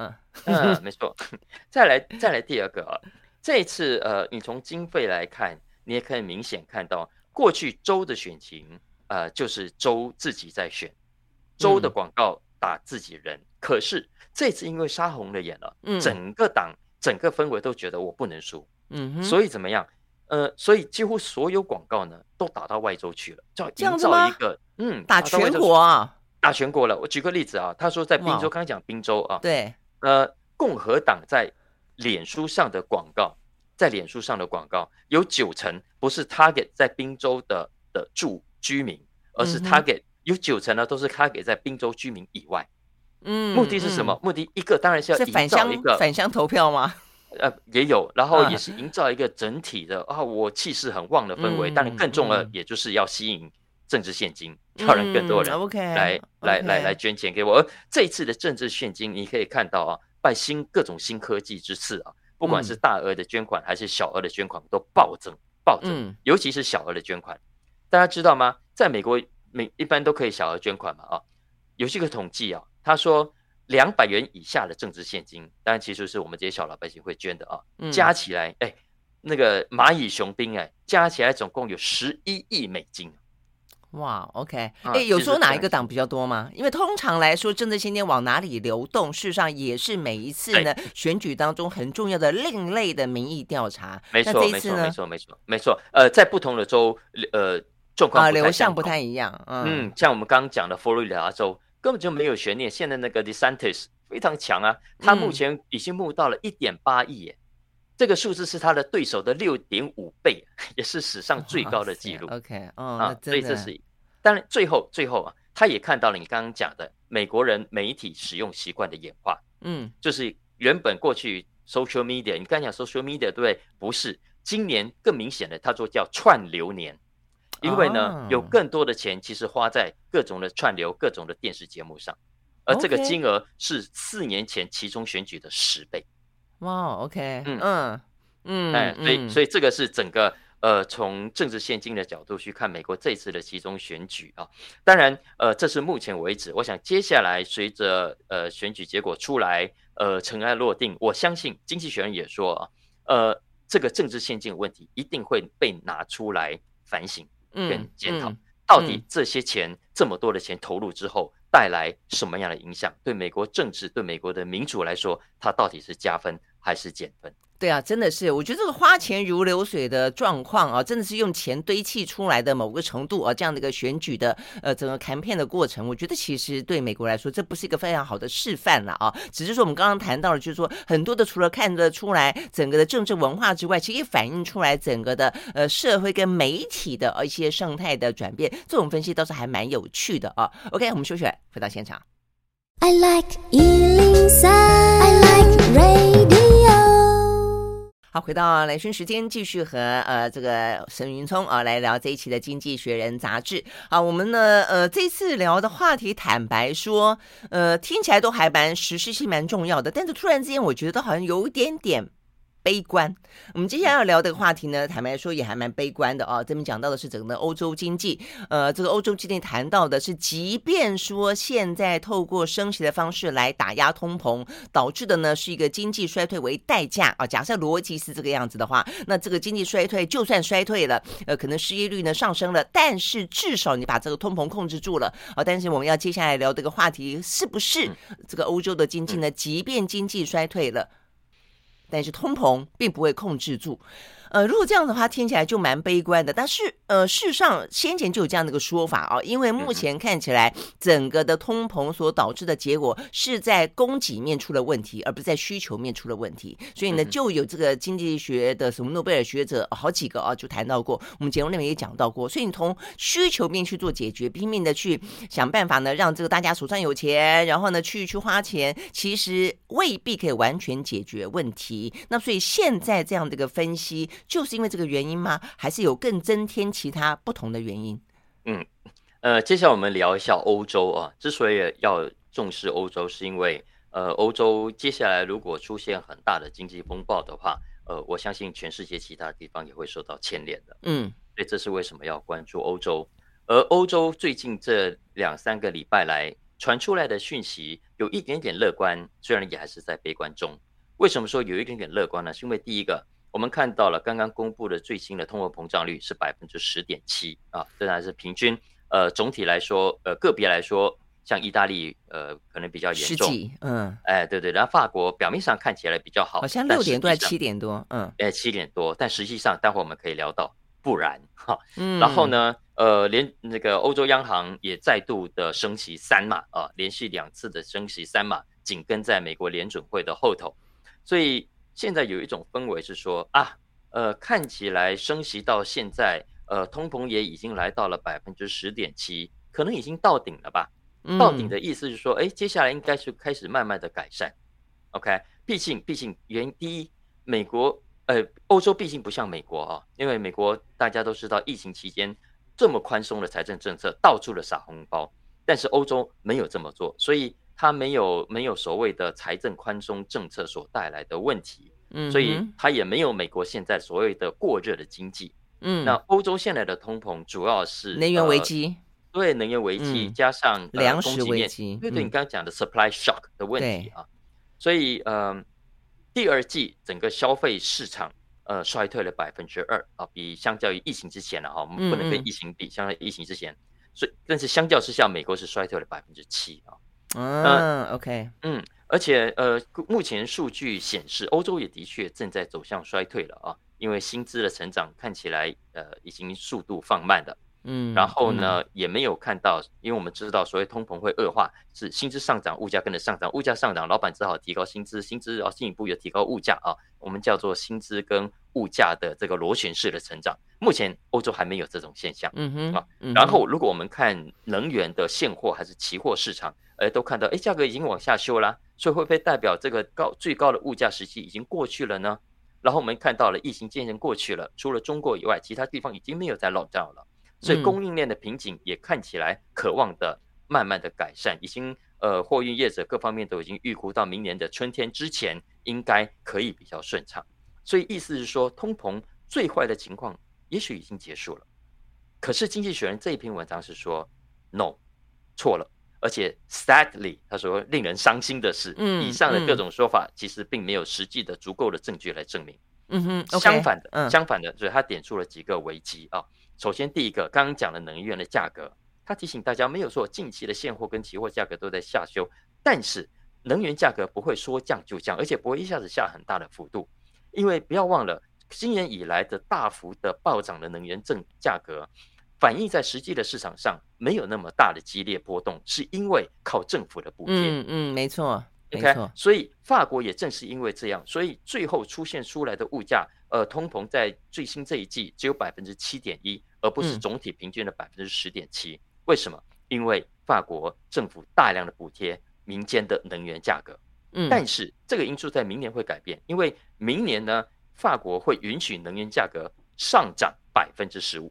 [0.44, 1.12] 嗯嗯，没错。
[1.68, 2.94] 再来再来第二个啊，
[3.42, 8.78] 这一次呃，你从经费来看，你也可以明显看到过去州的选情。
[9.08, 10.92] 呃，就是州自己在选，
[11.56, 13.36] 州的广告打自己人。
[13.36, 19.86] 嗯、可是这次因为杀红了眼了，嗯、整个党整个氛围都觉得我不能输，嗯哼，所以怎么样？
[20.28, 26.98] 呃，所以几乎所有广告呢都打到外州去了，叫营造一个嗯打全国啊，打全国了。
[26.98, 31.48] 我举个例子啊，他说在宾州，刚刚讲宾州啊，对，呃，共和党在
[31.94, 33.36] 脸书上的广告，
[33.76, 38.42] 在脸书上的广告有九成不是 target 在宾州的的住。
[38.66, 39.00] 居民，
[39.34, 42.68] 而是他给有九成呢，都是他给在宾州居民以外。
[43.22, 44.12] 嗯，目的是什么？
[44.12, 46.92] 嗯、目的一个当然是要营造一个返乡投票吗？
[47.38, 51.70] 呃，也有，然后也是营造一个整体的啊，我气势很旺的氛围。
[51.70, 53.50] 当然、嗯，更重要，也就是要吸引
[53.86, 55.52] 政治现金，要让、嗯、更多人
[55.94, 57.58] 来、嗯、来来来，来捐钱给我。
[57.58, 65.32] 而这一次的政治现金，你可以看到啊，拜新各种新科技之赐啊，不管是大额的捐款还是小额的捐款，都暴增
[65.64, 67.38] 暴增，嗯、尤其是小额的捐款。
[67.88, 68.56] 大家知道吗？
[68.74, 69.20] 在美国，
[69.52, 71.20] 每一般都可以小额捐款嘛啊。
[71.76, 73.32] 有这个统计啊，他说
[73.66, 77.60] 两百元以下的政治现金，当然其实是我们这些小老百姓会捐的啊。
[77.90, 78.74] 加起来，哎，
[79.20, 83.12] 那个蚂蚁雄兵哎，加起来总共有十一亿美金。
[83.92, 86.50] 哇，OK，哎，有说哪一个党比较多吗？
[86.52, 94.02] 因为通常来说，政治现金往哪里流动，事实上也是每一次呢选举当中很重要的另类的民意调查。
[94.12, 95.80] 没错，没错，没错，没错，没错。
[95.92, 96.98] 呃，在不同的州，
[97.32, 97.62] 呃。
[97.96, 107.38] 状况流向不太一样，嗯，嗯，像我们刚刚讲的佛罗里达州根本就没有悬念，现在那个 DeSantis 非常强啊，他目前已经募到了一点八亿耶，
[107.96, 110.44] 这个数字是他的对手的六点五倍，
[110.76, 112.28] 也是史上最高的记录。
[112.30, 113.80] OK，哦，啊，所以这是
[114.20, 123.58] 当然最后最后啊，他也看到了你刚刚讲的美国人媒体使用习惯的演化，嗯，就是原本过去 social media，你刚才讲 social media 对不对？
[123.78, 126.98] 不是，今年更明显的，他说叫串流年，
[127.62, 132.16] 因为呢有更多的钱其实花在各种的串流、各种的电视节目上，
[132.64, 136.04] 而这个金额是四年前其中选举的十倍。
[136.60, 138.00] 哇，OK，嗯嗯
[138.44, 140.34] 嗯，哎，所以所以这个是整个。
[140.60, 144.48] 呃，从政治现金的角度去看美国这次的其中选举啊，
[144.82, 146.50] 当然，呃，这是目前为止。
[146.54, 152.68] 我想接下来随着呃选举结果出来，呃，尘埃落定，我相信经济学人也说啊，
[153.04, 158.32] 呃，这个政治现金的问题一定会被拿出来反省跟检讨，
[158.66, 162.92] 到底这些钱这么多的钱投入之后带来什么样的影响？
[163.02, 167.34] 对美国政治，对美国的民主来说，它到底是加分还是减分？
[167.58, 179.14] 对啊，真的是，我觉得这个花钱如流水的状况啊，真的是用钱堆砌出来的某个程度啊，这样的一个选举的呃整个谈判的过程，我觉得其实对美国来说，这不是一个非常好的示范了啊。
[179.32, 188.52] 只是说我们刚刚谈到了，就是说很多的除了看得出来整个的政治文化之外，其实也反映出来整个的呃社会跟媒体的一些生态的转变。
[188.68, 190.50] 这种分析倒是还蛮有趣的啊。
[190.72, 192.00] OK，我们休息，回到现场。
[192.80, 196.35] I like 103, I like radio
[198.20, 203.64] 回到来讯时间，继续和呃这个沈云聪啊来聊这一期的《经济学人》杂志。
[203.90, 207.18] 好，我们呢呃这次聊的话题，坦白说，
[207.50, 212.08] 呃听起来都还蛮实施性蛮重要的，但是突然之间，我觉得好像有一点点。
[212.66, 213.14] 悲观。
[213.54, 216.42] 我们接下来要聊这个话题呢，坦白说也还蛮悲观的啊。
[216.42, 218.18] 这边讲到的是整个欧洲经济，
[218.50, 227.24] 呃，这个欧洲经济谈到的是，即便说现在透过升息的方式来打压通膨，导致的呢是一个经济衰退为代价啊。
[227.24, 235.44] 假设逻辑是这个样子的话，那这个经济衰退就算衰退了，呃，可能失业率呢上升了，但是至少你把这个通膨控制住了啊。
[235.44, 237.88] 但是我们要接下来聊这个话题，是不是
[238.26, 239.30] 这个欧洲的经济呢？
[239.30, 240.88] 即便经济衰退了，
[241.88, 243.78] 但是通膨并不会控制住。
[244.30, 246.32] 呃，如果这样的话，听起来就蛮悲观的。
[246.32, 256.56] 但是，呃，事实上先前就有这样的一个说法啊，因为目前看起来整个的通膨所导致的结果是在供给面出了问题，而不是在需求面出了问题。
[256.74, 262.28] 所以呢，就有这个经济学的什么诺贝尔学者好几个啊，就谈到过，我们节目里面也讲到过。
[262.28, 271.92] 所以你从需求面去做解决，拼命的去想办法呢，让这个大家手上有钱，然后呢去去花钱，其实未必可以完全解决问题。
[272.08, 274.08] 那所以现在这样的一个分析。
[274.26, 275.40] 就是因为这个原因吗？
[275.56, 278.00] 还是有更增添其他不同的原因？
[278.44, 278.64] 嗯，
[279.20, 281.12] 呃，接下来我们聊一下欧洲啊。
[281.18, 290.76] 之所以要重视欧洲，是因为呃，欧洲接下来如果出现很大的经济风暴的话，呃，我相信全世界其他地方也会受到牵连的。
[290.82, 293.08] 嗯，所以这是为什么要关注欧洲。
[293.46, 300.56] 而欧洲最近这两三个礼拜来传出来的讯息有一点点乐观，虽然也还是在悲观中。
[300.98, 302.32] 为什么说有一点点乐观呢？
[302.32, 303.04] 是因为第一个。
[303.36, 308.58] 我们看到了刚刚公布的最新的通货膨胀率是百分之十点七啊，这还是平均。
[308.88, 313.30] 呃，总体来说，呃，个别来说，像意大利，呃，可能比较严重。
[313.60, 314.50] 嗯，哎，对对。
[314.52, 317.86] 然后法国表面上看起来比较好，好像六点多还七点多？
[317.90, 318.94] 嗯，哎，七点多。
[318.94, 321.58] 但实际上，待会我们可以聊到，不然哈。
[321.76, 322.00] 嗯。
[322.00, 330.56] 然后呢，呃，连那个欧洲央行也再度的升息三码啊，连续两次的升息三码，紧跟在美国联准会的后头，
[331.04, 331.46] 所以。
[331.76, 333.54] 现在有一种氛围是说啊，
[333.90, 340.70] 呃，看起来升息到现在，呃，通膨也已经来到了百分之十点七，可能已经到顶了吧？
[341.18, 344.34] 到顶的意思是说，哎，接下来应该是开始慢慢的改善。
[344.92, 346.90] OK，毕竟毕竟原因第一，
[347.24, 352.16] 美国呃，欧洲毕竟不像美国啊，因为美国大家都知道疫情期间
[352.56, 355.12] 这么宽松的财政政策，到处的撒红包，
[355.44, 357.36] 但是欧洲没有这么做，所以。
[357.56, 368.76] 它没有没有所谓的财政宽松政策所带来的问题，嗯，所以它也没有美国现在所谓的过热的经济，嗯，那欧洲现在的通膨主要是能源危机，
[369.12, 374.04] 呃，对，能源危机，嗯，加上粮食危机，对对，你刚刚讲的 supply shock 的问题啊，
[374.58, 375.42] 所以呃，
[376.12, 378.12] 第二季整个消费市场
[378.44, 383.56] 呃衰退了百分之二啊，比相较于疫情之前了哈，我们不能跟疫情比，相较于疫情之前，
[383.94, 386.76] 所以但是相较之下，美国是衰退了百分之七啊。
[387.18, 410.36] 嗯，OK，嗯，而且呃，目前数据显示，欧洲也的确正在走向衰退了啊，因为薪资的成长看起来呃已经速度放慢了，嗯，然后呢、嗯、也没有看到，因为我们知道所谓通膨会恶化，是薪资上涨，物价跟着上涨，物价上涨，老板只好提高薪资，薪资要进一步又提高物价啊，我们叫做薪资跟物价的这个螺旋式的成长。
[410.58, 412.86] 目前欧洲还没有这种现象，嗯哼啊。
[413.14, 422.18] 然后如果我们看能源的现货还是期货市场，呃，都看到，哎，价格已经往下修啦，所以会不会代表这个高最高的物价时期已经过去了呢？
[422.62, 427.06] 然后我们看到了疫情渐渐过去了，除了中国以外，其他地方已经没有在 lockdown 了，
[427.40, 437.24] 所以供应链的瓶颈也看起来渴望的慢慢的改善，已经呃货运业者各方面都已经预估到明年的春天之前应该可以比较顺畅，
[437.64, 440.18] 所以意思是说通膨最坏的情况。
[440.48, 441.44] 也许已经结束了，
[442.20, 444.08] 可是《经济学人》这一篇文章是说
[444.50, 444.76] ，no，
[445.36, 445.68] 错了，
[446.00, 456.24] 而且 sadly，他说令人伤心的是，嗯，以上的各种说法其实并没有实际的足够的证据来证明，嗯哼，相反的，嗯，相反的，所以他点出了几个危机啊。
[456.58, 458.70] 首先，第一个，刚刚讲的能源的价格，
[459.04, 462.28] 他提醒大家没有错，近期的现货跟期货价格都在下修，
[462.62, 463.08] 但是
[463.42, 466.88] 能源价格不会说降就降，而且不会一下子下很大的幅度，
[467.32, 468.22] 因为不要忘了。
[468.48, 471.88] 今年以来的大幅的暴涨的能源正价格，
[472.38, 477.34] 反映在实际的市场上没有那么大的激烈波动，是因为靠政府的补贴。
[477.34, 479.10] 嗯嗯，没错，没错。
[479.14, 488.80] 所以法国也正是因为这样，所以最后出现出来的物价，呃，通膨在最新这一季只有百分之七点一，而不是总体平均的百分之十点七。
[489.06, 489.42] 为什么？
[489.68, 493.78] 因为法国政府大量的补贴民间的能源价格。
[494.12, 497.44] 嗯，但是这个因素在明年会改变，因为明年呢。
[497.78, 501.30] 法国会允许能源价格上涨百分之十五，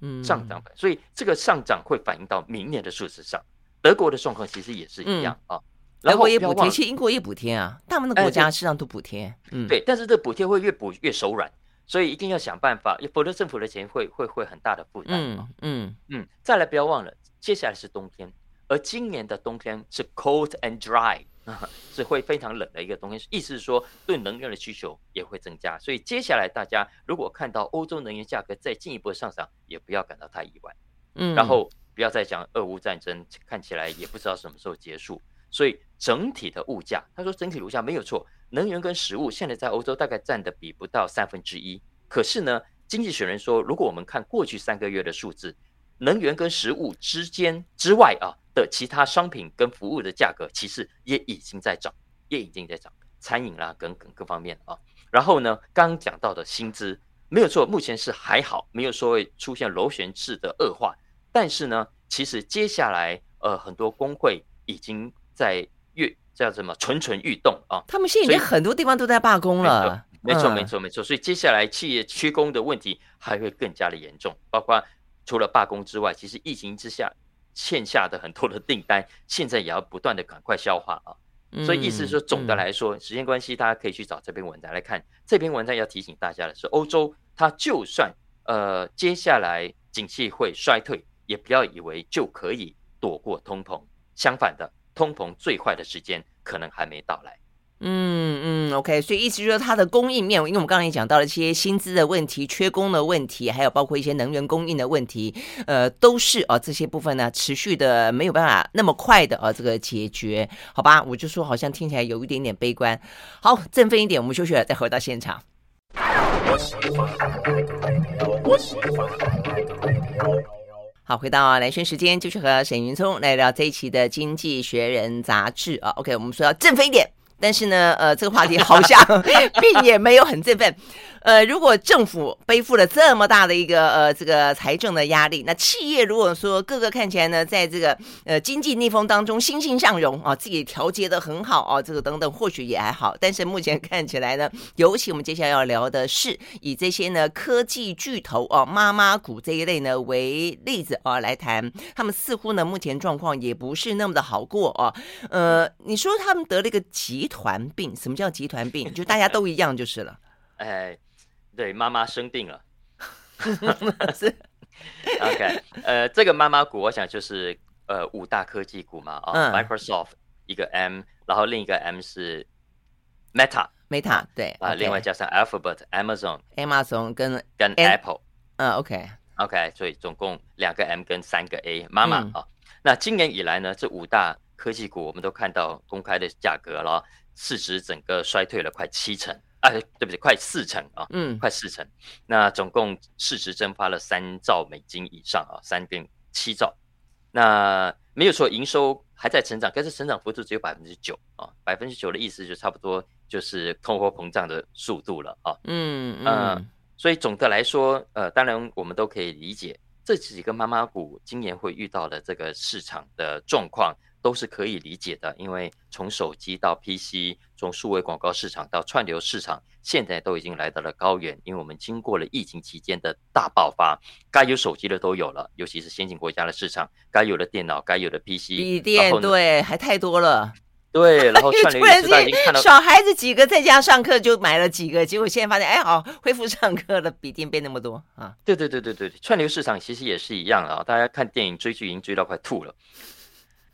[0.00, 3.40] 嗯，上涨，所以这个上涨会反映到明年的数字上。
[3.82, 5.58] 德国的状况其实也是一样啊，
[6.02, 11.50] 然后也补贴，其实英国也补贴啊，大部分的国家实际上都补贴，嗯，对，但是这补贴会越补越手软，
[11.86, 15.96] 所以一定要想办法，否则政府的钱会会会很大的负担，嗯嗯。
[16.08, 16.28] 嗯。
[16.42, 18.30] 再来，不要忘了，接下来是冬天，
[18.68, 21.24] 而今年的冬天是 cold and dry。
[21.92, 30.74] 是会非常冷的一个东西，意思是说对能源的需求也会增加，所以接下来大家如果看到欧洲能源价格再进一步的上涨，也不要感到太意外。
[31.14, 45.56] 嗯，然后不要再讲俄乌战争，看起来也不知道什么时候结束，所以整体的物价，他说整体物价没有错，能源跟食物现在在欧洲大概占的比不到三分之一，可是呢，经济学人说，如果我们看过去三个月的数字，
[45.98, 48.36] 能源跟食物之间之外啊。
[48.60, 51.92] 的其他商品跟服务的价格，其实也已经在涨，
[52.28, 54.76] 也已经在涨，餐饮啦，等等各方面啊。
[55.10, 60.94] 然后呢，刚讲到的薪资没有错，目前是还好，没有说会出现螺旋式的恶化。
[61.32, 67.82] 但是呢，其实接下来呃，很多工会已经在越叫什么蠢蠢欲动啊。
[67.88, 70.04] 他们现在已经很多地方都在罢工了。
[70.22, 71.02] 没错，没错，没错。
[71.02, 74.84] 所以接下来企业缺工的问题还会更加的严重，包括
[75.24, 77.10] 除了罢工之外，其实疫情之下。
[77.54, 81.12] 欠下的很多的订单，现在也要不断的赶快消化啊，
[81.64, 85.04] 所以意思是说，总的来说，时间关系，大家可以去找这篇文章来看。
[85.26, 93.82] 这篇文章要提醒大家的是，欧洲它就算呃接下来景气会衰退，也不要以为就可以躲过通膨，
[94.14, 97.39] 相反的，通膨最坏的时间可能还没到来。
[97.82, 105.34] 嗯嗯，OK，所以意思就是，它的供应面，因为我们刚才也讲到了一些薪资的问题、缺工的问题，还有包括一些能源供应的问题，
[105.66, 111.02] 呃，都是啊这些部分呢持续的没有办法那么快的啊这个解决，好吧？
[111.04, 113.00] 我就说好像听起来有一点点悲观。
[113.40, 115.42] 好，振奋一点，我们休息了再回到现场。
[121.02, 125.88] 好，回到兰萱时间，就是和沈云聪来聊这一期的《经济学人》杂志啊。
[125.96, 127.08] OK，我们说要振奋一点。
[127.40, 129.02] 但是呢，呃，这个话题好像
[129.60, 130.74] 并也没有很振奋。
[131.22, 143.14] 呃，如果政府背负了这么大的一个呃这个财政的压力，那企业如果说各个看起来呢，在这个呃经济逆风当中欣欣向荣啊，自己调节的很好啊，这个等等或许也还好。
[143.20, 154.94] 但是目前看起来呢，尤其我们接下来要聊的是以这些呢科技巨头啊妈妈股这一类呢为例子啊来谈，他们似乎呢目前状况也不是那么的好过啊。
[155.28, 158.84] 呃，你说他们得了一个集团病，什么叫集团病？
[158.92, 160.20] 就大家都一样就是了。
[160.58, 160.98] 哎。
[161.56, 162.62] 对，妈妈生病了。
[164.14, 164.34] 是
[165.20, 170.12] ，OK，呃，这个妈妈股，我想就是呃五大科技股嘛，啊、，Microsoft
[170.46, 172.46] 一个 M，然后另一个 M 是
[173.34, 178.20] Meta，Meta 对，啊.另外加上 Alphabet，Amazon，Amazon 跟跟 Apple，
[178.56, 179.70] 嗯，OK，OK，、okay.
[179.70, 182.46] okay, 所以总共两个 M 跟三个 A，妈妈啊。
[182.82, 187.04] 那今年以来呢，这五大科技股我们都看到公开的价格了，
[187.34, 189.38] 市值整个衰退了快七成。
[189.60, 189.68] 啊，
[189.98, 190.16] 对不起？
[190.16, 191.86] 快四成啊，嗯，快四成。
[192.24, 196.02] 那总共市值蒸发了三兆美金以上啊，三点
[196.32, 196.74] 七兆。
[197.30, 205.52] 那没有说营收还在成长，可是成长幅度只有百分之九啊，百分之九的意思就差不多就是通货膨胀的速度了啊。
[205.64, 206.66] 嗯嗯、呃，
[206.96, 213.94] 所以总的来说，呃，当然我们都可以理解这几个妈妈股今年会遇到的这个市场的状况。
[214.22, 221.38] 都是可以理解的，因为从手机到 PC，从数位广告市场到串流市场，现在都已经来到了高原。
[221.44, 223.98] 因为我们经过了疫情期间的大爆发，
[224.30, 230.52] 该有手机的都有了，尤其是先进国家的市场，该有的电脑、该有的 PC，笔电对，还太多了。
[230.92, 238.34] 对，然后 串流市场已经看到小孩子几个在家上课就买了几个，结果现在发现，哎，好，恢复上课了，笔电变那么多啊！
[238.44, 242.74] 对对对对对，串流市场其实也是一样啊，大家看电影追剧已经追到快吐了。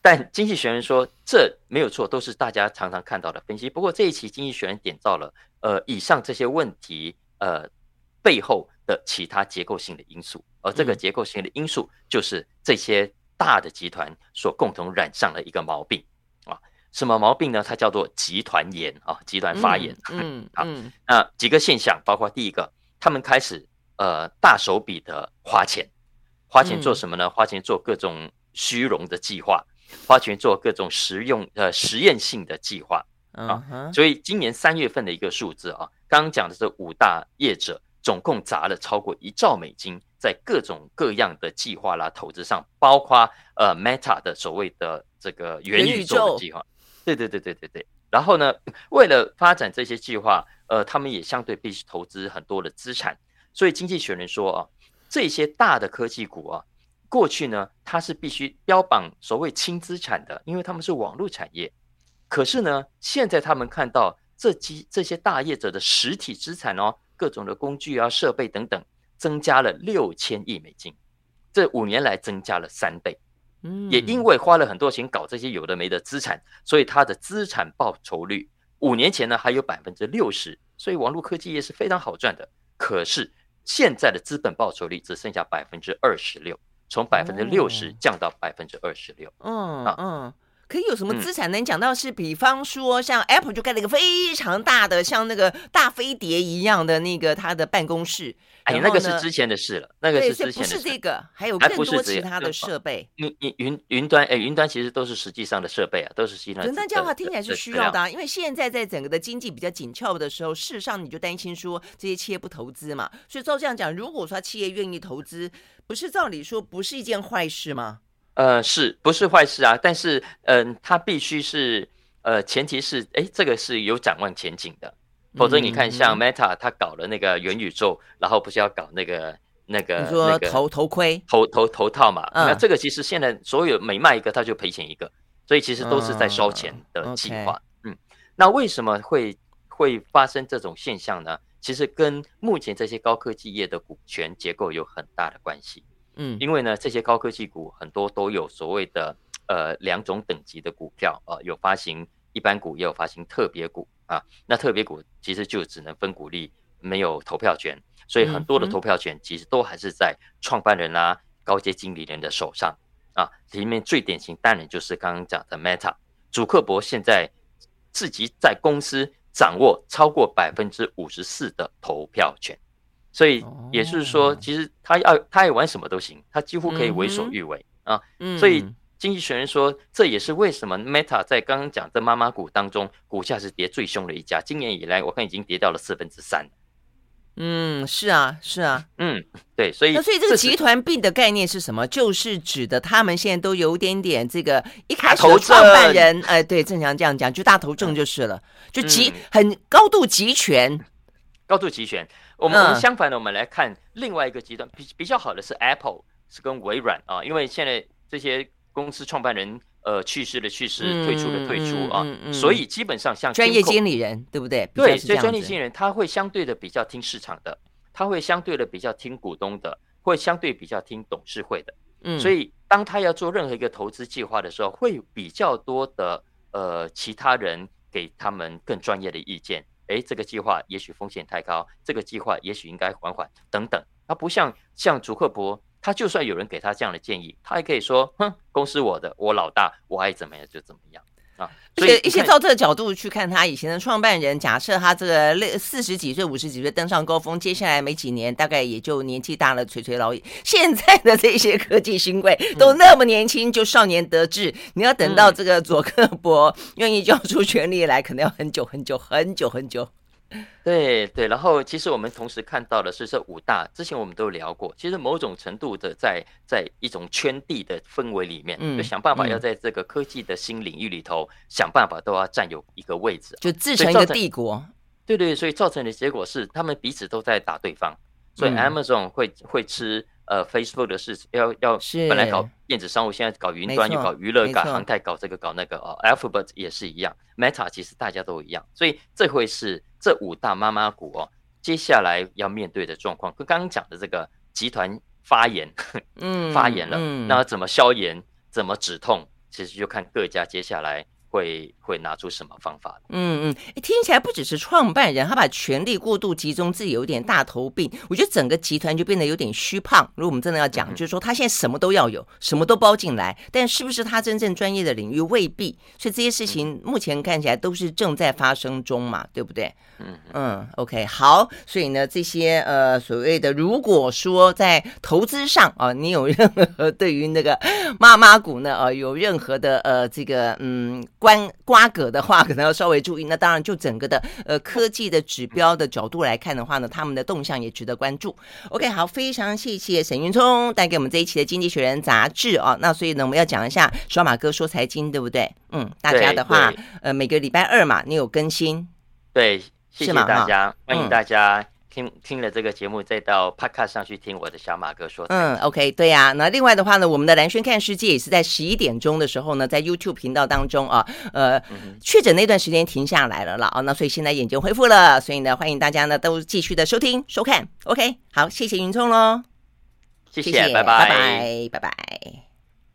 [0.06, 3.68] 但经济学人说，这没有错，都是大家常常看到的分析。
[3.68, 7.68] 不过这一期经济学人点到了，呃，以上这些问题，呃，
[8.22, 16.00] 背后的其他结构性的因素，而这个结构性的因素就是这些大的集团所共同染上了一个毛病
[16.44, 16.56] 啊，
[16.92, 17.60] 什么毛病呢？
[17.66, 19.92] 它叫做集团炎啊，集团发炎。
[20.10, 20.64] 嗯，好，
[21.08, 25.84] 那几个现象，包括第一个，他们开始呃大手笔的花钱，
[26.46, 27.28] 花钱做什么呢？
[27.28, 29.60] 花钱做各种虚荣的计划。
[30.06, 33.62] 花钱做各种实用呃实验性的计划啊，
[33.92, 46.64] 所以今年三月份的一个数字啊，刚刚讲的这五大业者总共砸了超过一兆美金在各种各样的计划啦投资上，包括呃 Meta 的所谓的这个元宇宙的计划，
[47.04, 47.86] 对对对对对对。
[48.10, 48.54] 然后呢，
[48.90, 53.18] 为了发展这些计划，呃，他们也相对必须投资很多的资产，
[53.52, 54.58] 所以经济学人说啊，
[55.08, 56.64] 这些大的科技股啊。
[57.08, 61.72] 过去呢，它是必须标榜所谓轻资产的，因为他们是网络产业。
[62.28, 68.84] 可是呢，现在他们看到这几这些大业者的实体资产哦，各种的工具啊、设备等等，
[69.16, 70.94] 增加了六千亿美金，
[71.52, 73.16] 这五年来增加了三倍。
[73.62, 78.50] 嗯，也因为花了很多钱搞这些有的没的资产，所以它的资产报酬率
[78.80, 82.48] 五年前呢还有百分之六十，所以网络科技业是非常好赚的。
[82.76, 83.32] 可是
[83.64, 86.58] 现在的资本报酬率只剩下百分之二十六。
[86.88, 89.32] 从百分之六十降到百分之二十六。
[89.40, 90.32] 嗯嗯，
[90.68, 92.10] 可以有什么资产能讲到是？
[92.10, 98.34] 比方说，像 Apple 就盖了一个非常大的，像那个大飞碟一样的那个它的办公室。
[98.64, 100.74] 哎，那个是之前的事了，那个是之前的事。
[100.74, 103.08] 不是这个，还有更多其他的设备。
[103.16, 106.68] 你你云云端，哎，云端其实都是实际上的设备啊，都是实际上的。
[106.68, 113.08] 云端这样的话听起来是需要的，因为现在在整个的经济比较紧俏的时候，事实上你就担心说这些企业不投资嘛。
[113.28, 115.48] 所以照这样讲，如果说企业愿意投资，
[115.86, 118.00] 不是照理说不是一件坏事吗？
[118.36, 119.76] 呃，是不是坏事啊？
[119.82, 121.88] 但是，嗯、呃，它必须是，
[122.22, 124.94] 呃，前提是，哎，这个是有展望前景的。
[125.34, 132.26] 否则你看，像 Meta，它搞了那个元宇宙，然后不是要搞那个那个你说头头盔、头头头套嘛？
[132.34, 135.10] 那这个其实现在所有每卖一个，它就赔钱一个，
[135.46, 137.60] 所以其实都是在烧钱的计划。
[137.84, 137.96] 嗯，
[138.34, 139.36] 那为什么会
[139.68, 141.38] 会发生这种现象呢？
[141.60, 145.82] 其实跟目前这些高科技业的股权结构有很大的关系。
[146.16, 149.16] 嗯，因为呢，这些高科技股很多都有所谓的
[149.48, 153.86] 呃两种等级的股票啊，有发行一般股，也有发行特别股。
[154.08, 162.72] 啊，那特别股其实就只能分股利，没有投票权，所以很多的投票权其实都还是在创办人啊、高阶经理人的手上
[163.14, 163.28] 啊。
[163.50, 165.92] 里面最典型当然就是刚刚讲的 Meta，
[166.30, 167.28] 祖克伯现在
[167.90, 172.56] 自己在公司掌握超过百分之五十四的投票权，
[173.16, 173.42] 所以
[173.72, 177.98] 也就是说，其实他要他爱玩什么都行，他几乎可以为所欲为啊。
[178.38, 178.62] 所以。
[178.98, 184.40] 经济学人说，这也是为什么 Meta 在刚刚讲的妈妈股当中，股价是跌最凶的一家。
[184.40, 186.48] 今年以来，我看已经跌掉了四分之三。
[187.36, 189.22] 嗯，是啊，是啊，嗯，
[189.54, 191.86] 对，所以那所以这个集团病的概念是什么？
[191.86, 198.42] 就是指的他们现在都有点点这个一开始创办人，哎，对，正常这样讲，就大头症就是了，
[198.72, 200.80] 就集、嗯、很高度集权，
[201.46, 202.08] 高度集权。
[202.36, 208.48] 我们、嗯、我们相反的，我们来看另外一个极端，比比较好的是 Apple，是跟微软啊，因为现在这些。
[208.76, 214.68] 公司创办人呃去世的去世，退出的退出啊，所以基本上像专业经理人对不对？
[214.74, 217.58] 对，所以专业经理人他会相对的比较听市场的，
[217.90, 221.72] 他会相对的比较听股东的，会相对比较听董事会的。
[222.02, 226.22] 嗯，所以当他要做任何一个投资计划的时候，会比较多的
[226.52, 229.64] 呃其他人给他们更专业的意见。
[229.88, 233.82] 诶，这个计划也许风险太高，这个计划也许应该缓缓等等。
[234.06, 235.60] 他不像像祖克伯。
[235.78, 241.00] 他就算有人给他这样的建议，他还可以说：“哼，公司我的，我老大，我爱怎么样就怎么样。”
[241.36, 241.50] 啊。
[241.76, 250.24] 所以一些照这个角度去看，他以前的创办人，假设他这个六四十几岁、五十几岁登上高峰，接下来没几年，大概也就年纪大了，垂垂老矣。
[250.42, 259.86] 现在的这些科技新贵都那么年轻，就少年得志，你要等到这个佐克伯愿意交出权力来，可能要很久很久很久很久。
[260.64, 274.64] 对对，然后其实我们同时看到的是这五大，之前我们都聊过，其实某种程度的在在一种圈地的氛围里面，嗯、就想办法要在这个科技的新领域里头、嗯、想办法都要占有一个位置，就自成一个帝国。
[275.04, 277.96] 对对，所以造成的结果是他们彼此都在打对方，
[278.34, 280.06] 所以 Amazon 会、嗯、会吃。
[280.26, 285.96] 呃，Facebook 的事要要本来搞电子商务，现在搞云端，又搞娱乐，搞航太，搞这个搞那个哦。
[286.02, 291.28] Alphabet 也是一样，Meta 其实大家都一样，所以这会是这五大妈妈股哦，
[291.62, 293.32] 接下来要面对的状况。
[293.36, 295.72] 跟刚刚讲的这个集团发言，
[296.16, 301.06] 嗯， 发言了，嗯，那怎么消炎，怎么止痛，其实就看各家接下来。
[301.36, 302.98] 会会拿出什么方法？
[303.10, 307.90] 嗯嗯，听起来不只是创办人，他把权力过度集中，自己有点大头病。
[308.08, 310.10] 我觉得整个集团就变得有点虚胖。
[310.14, 315.78] 如果我们真的要讲，嗯、就是说他现在什么都要有，什么都包进来，但是不是他真正专业的领域未必。
[315.98, 319.72] 所以这些事情目前看起来都是正在发生中嘛，对不对？
[319.98, 321.48] 嗯嗯，OK，好。
[321.66, 327.58] 所以呢，这些呃所谓的，如果说在投资上啊、呃，你有任何 对于那个
[327.98, 331.04] 妈妈股呢，呃，有任何的呃这个嗯。
[331.26, 333.24] 关瓜葛的话，可能要稍微注意。
[333.24, 338.36] 那当然，就整个的呃科技的指标的角度来看的话呢，他们的动向也值得关注。
[338.68, 342.78] OK，好，非常谢谢沈云聪带给我们这一期的《经济学人》杂志啊。
[342.78, 345.52] 那所以呢，我们要讲一下小马哥说财经，对不对？
[345.72, 346.72] 嗯，大家的话，
[347.02, 348.86] 呃，每个礼拜二嘛，你有更新？
[349.32, 349.58] 对，
[349.90, 351.58] 谢谢大家，欢迎大家。
[351.58, 355.24] 嗯听听了这个节目，再到 Podcast 上去听我的小马哥说。
[355.30, 356.32] 嗯，OK，对呀、啊。
[356.32, 367.66] 那另外的话呢，我们的蓝轩看世界也是在十一点钟的时候呢，在 YouTube 频道当中啊，呃，嗯、确诊那段时间停下来了了啊，那所以现在眼睛恢复了，所以呢，欢迎大家呢都继续的收听收看。
[367.84, 369.40] OK，好，谢谢云聪喽，
[370.30, 372.45] 谢谢，谢谢拜拜，拜拜，拜拜。